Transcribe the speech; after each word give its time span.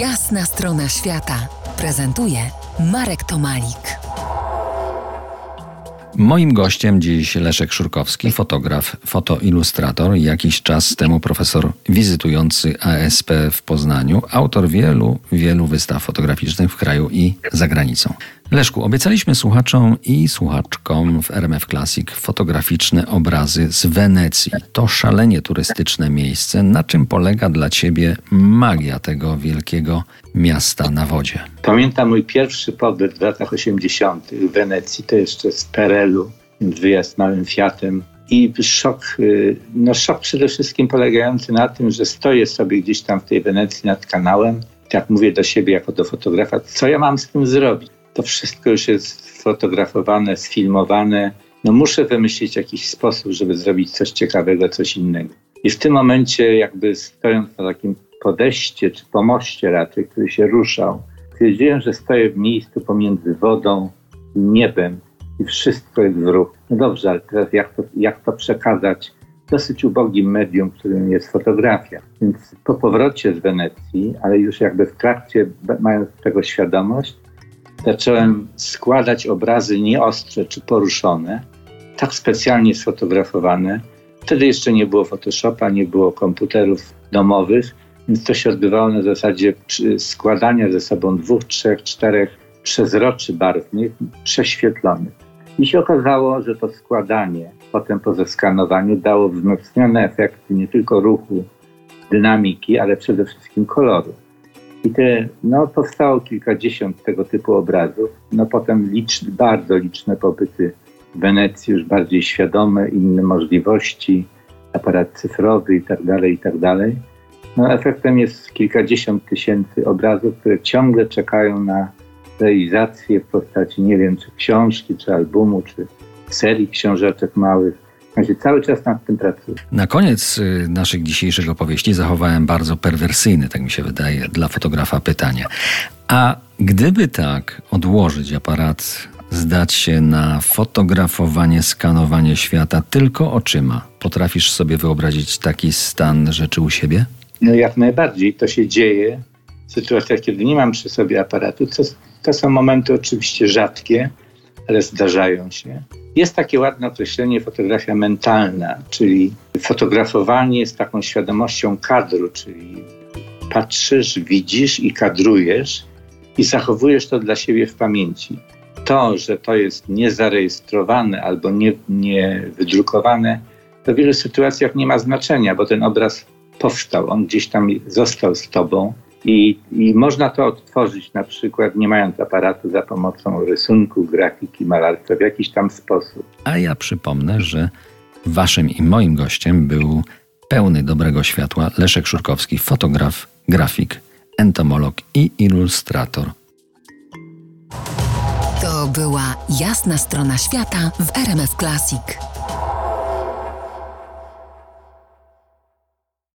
Jasna 0.00 0.44
strona 0.44 0.88
świata 0.88 1.48
prezentuje 1.76 2.38
Marek 2.92 3.24
Tomalik. 3.24 3.98
Moim 6.16 6.54
gościem 6.54 7.00
dziś 7.00 7.34
Leszek 7.34 7.72
Szurkowski, 7.72 8.32
fotograf, 8.32 8.96
fotoilustrator, 9.06 10.14
jakiś 10.14 10.62
czas 10.62 10.96
temu 10.96 11.20
profesor 11.20 11.72
wizytujący 11.88 12.80
ASP 12.80 13.30
w 13.52 13.62
Poznaniu, 13.62 14.22
autor 14.30 14.68
wielu, 14.68 15.18
wielu 15.32 15.66
wystaw 15.66 16.02
fotograficznych 16.02 16.72
w 16.72 16.76
kraju 16.76 17.08
i 17.10 17.34
za 17.52 17.68
granicą. 17.68 18.14
Leszku, 18.50 18.84
obiecaliśmy 18.84 19.34
słuchaczom 19.34 19.96
i 20.04 20.28
słuchaczkom 20.28 21.22
w 21.22 21.30
RMF 21.30 21.66
Classic 21.66 22.10
fotograficzne 22.10 23.06
obrazy 23.06 23.72
z 23.72 23.86
Wenecji. 23.86 24.52
To 24.72 24.86
szalenie 24.86 25.42
turystyczne 25.42 26.10
miejsce. 26.10 26.62
Na 26.62 26.84
czym 26.84 27.06
polega 27.06 27.48
dla 27.48 27.70
Ciebie 27.70 28.16
magia 28.30 28.98
tego 28.98 29.36
wielkiego 29.36 30.04
miasta 30.34 30.90
na 30.90 31.06
wodzie? 31.06 31.40
Pamiętam 31.62 32.08
mój 32.08 32.24
pierwszy 32.24 32.72
pobyt 32.72 33.18
w 33.18 33.20
latach 33.20 33.52
80. 33.52 34.30
w 34.30 34.52
Wenecji, 34.52 35.04
to 35.04 35.16
jeszcze 35.16 35.52
z 35.52 35.64
Perelu, 35.64 36.30
wyjazd 36.60 37.18
małym 37.18 37.44
Fiatem. 37.44 38.02
I 38.30 38.52
szok, 38.62 39.16
y, 39.18 39.56
no 39.74 39.94
szok 39.94 40.20
przede 40.20 40.48
wszystkim 40.48 40.88
polegający 40.88 41.52
na 41.52 41.68
tym, 41.68 41.90
że 41.90 42.04
stoję 42.04 42.46
sobie 42.46 42.82
gdzieś 42.82 43.00
tam 43.00 43.20
w 43.20 43.24
tej 43.24 43.42
Wenecji 43.42 43.86
nad 43.86 44.06
kanałem, 44.06 44.60
tak 44.88 45.10
mówię 45.10 45.32
do 45.32 45.42
siebie 45.42 45.72
jako 45.72 45.92
do 45.92 46.04
fotografa, 46.04 46.60
co 46.60 46.88
ja 46.88 46.98
mam 46.98 47.18
z 47.18 47.28
tym 47.28 47.46
zrobić? 47.46 47.95
To 48.16 48.22
wszystko 48.22 48.70
już 48.70 48.88
jest 48.88 49.38
sfotografowane, 49.38 50.36
sfilmowane. 50.36 51.32
No 51.64 51.72
muszę 51.72 52.04
wymyślić 52.04 52.56
jakiś 52.56 52.88
sposób, 52.88 53.32
żeby 53.32 53.56
zrobić 53.56 53.90
coś 53.90 54.10
ciekawego, 54.10 54.68
coś 54.68 54.96
innego. 54.96 55.34
I 55.64 55.70
w 55.70 55.78
tym 55.78 55.92
momencie, 55.92 56.56
jakby 56.56 56.94
stojąc 56.94 57.58
na 57.58 57.64
takim 57.64 57.94
podejście, 58.22 58.90
czy 58.90 59.04
pomoście 59.12 59.70
raczej, 59.70 60.08
który 60.08 60.28
się 60.28 60.46
ruszał, 60.46 61.02
stwierdziłem, 61.32 61.80
że 61.80 61.92
stoję 61.92 62.30
w 62.30 62.36
miejscu 62.36 62.80
pomiędzy 62.80 63.34
wodą 63.34 63.90
i 64.36 64.38
niebem 64.38 65.00
i 65.40 65.44
wszystko 65.44 66.02
jest 66.02 66.18
w 66.18 66.28
ruchu. 66.28 66.56
No 66.70 66.76
dobrze, 66.76 67.10
ale 67.10 67.20
teraz 67.20 67.52
jak 67.52 67.74
to, 67.74 67.82
jak 67.96 68.24
to 68.24 68.32
przekazać 68.32 69.12
dosyć 69.50 69.84
ubogim 69.84 70.30
medium, 70.30 70.70
którym 70.70 71.12
jest 71.12 71.32
fotografia. 71.32 72.02
Więc 72.20 72.56
po 72.64 72.74
powrocie 72.74 73.34
z 73.34 73.38
Wenecji, 73.38 74.14
ale 74.22 74.38
już 74.38 74.60
jakby 74.60 74.86
w 74.86 74.96
trakcie, 74.96 75.46
mając 75.80 76.08
tego 76.24 76.42
świadomość, 76.42 77.25
zacząłem 77.86 78.48
składać 78.56 79.26
obrazy 79.26 79.80
nieostre 79.80 80.44
czy 80.44 80.60
poruszone, 80.60 81.42
tak 81.96 82.14
specjalnie 82.14 82.74
sfotografowane. 82.74 83.80
Wtedy 84.20 84.46
jeszcze 84.46 84.72
nie 84.72 84.86
było 84.86 85.04
Photoshopa, 85.04 85.70
nie 85.70 85.84
było 85.84 86.12
komputerów 86.12 86.94
domowych, 87.12 87.74
więc 88.08 88.24
to 88.24 88.34
się 88.34 88.50
odbywało 88.50 88.88
na 88.88 89.02
zasadzie 89.02 89.54
składania 89.98 90.72
ze 90.72 90.80
sobą 90.80 91.18
dwóch, 91.18 91.44
trzech, 91.44 91.82
czterech 91.82 92.38
przezroczy 92.62 93.32
barwnych, 93.32 93.92
prześwietlonych. 94.24 95.12
I 95.58 95.66
się 95.66 95.78
okazało, 95.78 96.42
że 96.42 96.56
to 96.56 96.68
składanie 96.68 97.50
potem 97.72 98.00
po 98.00 98.14
zeskanowaniu 98.14 98.96
dało 98.96 99.28
wzmocnione 99.28 100.04
efekty 100.04 100.54
nie 100.54 100.68
tylko 100.68 101.00
ruchu, 101.00 101.44
dynamiki, 102.10 102.78
ale 102.78 102.96
przede 102.96 103.24
wszystkim 103.24 103.66
koloru. 103.66 104.14
I 104.86 104.90
te, 104.90 105.28
no, 105.44 105.66
powstało 105.66 106.20
kilkadziesiąt 106.20 107.02
tego 107.02 107.24
typu 107.24 107.54
obrazów. 107.54 108.10
No 108.32 108.46
potem 108.46 108.90
liczne, 108.92 109.30
bardzo 109.30 109.76
liczne 109.76 110.16
pobyty 110.16 110.72
w 111.14 111.18
Wenecji, 111.18 111.72
już 111.72 111.84
bardziej 111.84 112.22
świadome, 112.22 112.88
inne 112.88 113.22
możliwości, 113.22 114.26
aparat 114.72 115.10
cyfrowy 115.12 115.76
i 115.76 115.82
tak 115.82 116.02
dalej, 116.02 116.32
i 116.32 116.38
tak. 116.38 116.54
No 117.56 117.72
efektem 117.72 118.18
jest 118.18 118.52
kilkadziesiąt 118.52 119.24
tysięcy 119.24 119.86
obrazów, 119.86 120.36
które 120.36 120.60
ciągle 120.60 121.06
czekają 121.06 121.64
na 121.64 121.92
realizację 122.40 123.20
w 123.20 123.26
postaci, 123.26 123.82
nie 123.82 123.98
wiem, 123.98 124.16
czy 124.16 124.30
książki, 124.36 124.96
czy 124.96 125.14
albumu, 125.14 125.62
czy 125.62 125.86
serii 126.30 126.68
książeczek 126.68 127.36
małych 127.36 127.85
cały 128.42 128.62
czas 128.62 128.84
nad 128.84 129.04
tym 129.04 129.18
pracuję. 129.18 129.56
Na 129.72 129.86
koniec 129.86 130.38
y, 130.38 130.66
naszych 130.68 131.02
dzisiejszych 131.02 131.50
opowieści 131.50 131.94
zachowałem 131.94 132.46
bardzo 132.46 132.76
perwersyjny, 132.76 133.48
tak 133.48 133.62
mi 133.62 133.70
się 133.70 133.82
wydaje, 133.82 134.28
dla 134.28 134.48
fotografa 134.48 135.00
pytanie. 135.00 135.44
A 136.08 136.36
gdyby 136.60 137.08
tak 137.08 137.62
odłożyć 137.70 138.32
aparat, 138.32 139.08
zdać 139.30 139.72
się 139.72 140.00
na 140.00 140.40
fotografowanie, 140.40 141.62
skanowanie 141.62 142.36
świata 142.36 142.82
tylko 142.90 143.32
oczyma, 143.32 143.86
potrafisz 144.00 144.50
sobie 144.50 144.76
wyobrazić 144.76 145.38
taki 145.38 145.72
stan 145.72 146.32
rzeczy 146.32 146.60
u 146.60 146.70
siebie? 146.70 147.06
No 147.40 147.54
jak 147.54 147.76
najbardziej. 147.76 148.34
To 148.34 148.46
się 148.46 148.68
dzieje 148.68 149.20
w 149.66 149.72
sytuacjach, 149.72 150.20
kiedy 150.20 150.44
nie 150.44 150.54
mam 150.54 150.72
przy 150.72 150.88
sobie 150.88 151.20
aparatu. 151.20 151.66
To, 151.66 151.82
to 152.22 152.32
są 152.32 152.50
momenty 152.50 152.94
oczywiście 152.94 153.48
rzadkie, 153.48 154.10
ale 154.68 154.82
zdarzają 154.82 155.50
się. 155.50 155.82
Jest 156.16 156.36
takie 156.36 156.60
ładne 156.60 156.86
określenie 156.86 157.40
fotografia 157.40 157.94
mentalna, 157.94 158.78
czyli 158.90 159.32
fotografowanie 159.58 160.66
z 160.66 160.74
taką 160.74 161.02
świadomością 161.02 161.76
kadru, 161.76 162.28
czyli 162.28 162.84
patrzysz, 163.52 164.18
widzisz 164.18 164.80
i 164.80 164.92
kadrujesz 164.92 165.84
i 166.38 166.44
zachowujesz 166.44 167.06
to 167.08 167.18
dla 167.18 167.36
siebie 167.36 167.66
w 167.66 167.74
pamięci. 167.74 168.38
To, 168.84 169.18
że 169.18 169.38
to 169.38 169.54
jest 169.54 169.88
niezarejestrowane 169.88 171.22
albo 171.22 171.50
nie, 171.50 171.72
nie 171.88 172.50
wydrukowane, 172.58 173.40
to 173.84 173.92
w 173.92 173.96
wielu 173.96 174.12
sytuacjach 174.12 174.74
nie 174.74 174.86
ma 174.86 174.98
znaczenia, 174.98 175.54
bo 175.54 175.66
ten 175.66 175.82
obraz 175.82 176.26
powstał, 176.58 177.10
on 177.10 177.26
gdzieś 177.26 177.48
tam 177.48 177.68
został 177.86 178.34
z 178.34 178.48
tobą 178.48 178.92
i, 179.26 179.58
I 179.72 179.94
można 179.94 180.30
to 180.30 180.46
odtworzyć 180.46 181.12
na 181.12 181.24
przykład 181.24 181.76
nie 181.76 181.88
mając 181.88 182.20
aparatu 182.20 182.70
za 182.70 182.82
pomocą 182.82 183.44
rysunku, 183.44 184.04
grafiki, 184.04 184.64
malarstwa 184.64 185.16
w 185.16 185.20
jakiś 185.20 185.50
tam 185.50 185.70
sposób. 185.70 186.26
A 186.44 186.58
ja 186.58 186.74
przypomnę, 186.74 187.40
że 187.40 187.68
waszym 188.26 188.70
i 188.70 188.82
moim 188.82 189.14
gościem 189.14 189.66
był 189.66 190.02
pełny 190.48 190.82
dobrego 190.82 191.22
światła 191.22 191.70
Leszek 191.78 192.06
Szurkowski, 192.06 192.58
fotograf, 192.58 193.26
grafik, 193.48 194.00
entomolog 194.38 194.94
i 195.14 195.30
ilustrator. 195.38 196.30
To 198.62 198.86
była 198.86 199.36
jasna 199.60 199.98
strona 199.98 200.38
świata 200.38 200.90
w 201.00 201.18
RMF 201.18 201.50
Classic. 201.50 202.35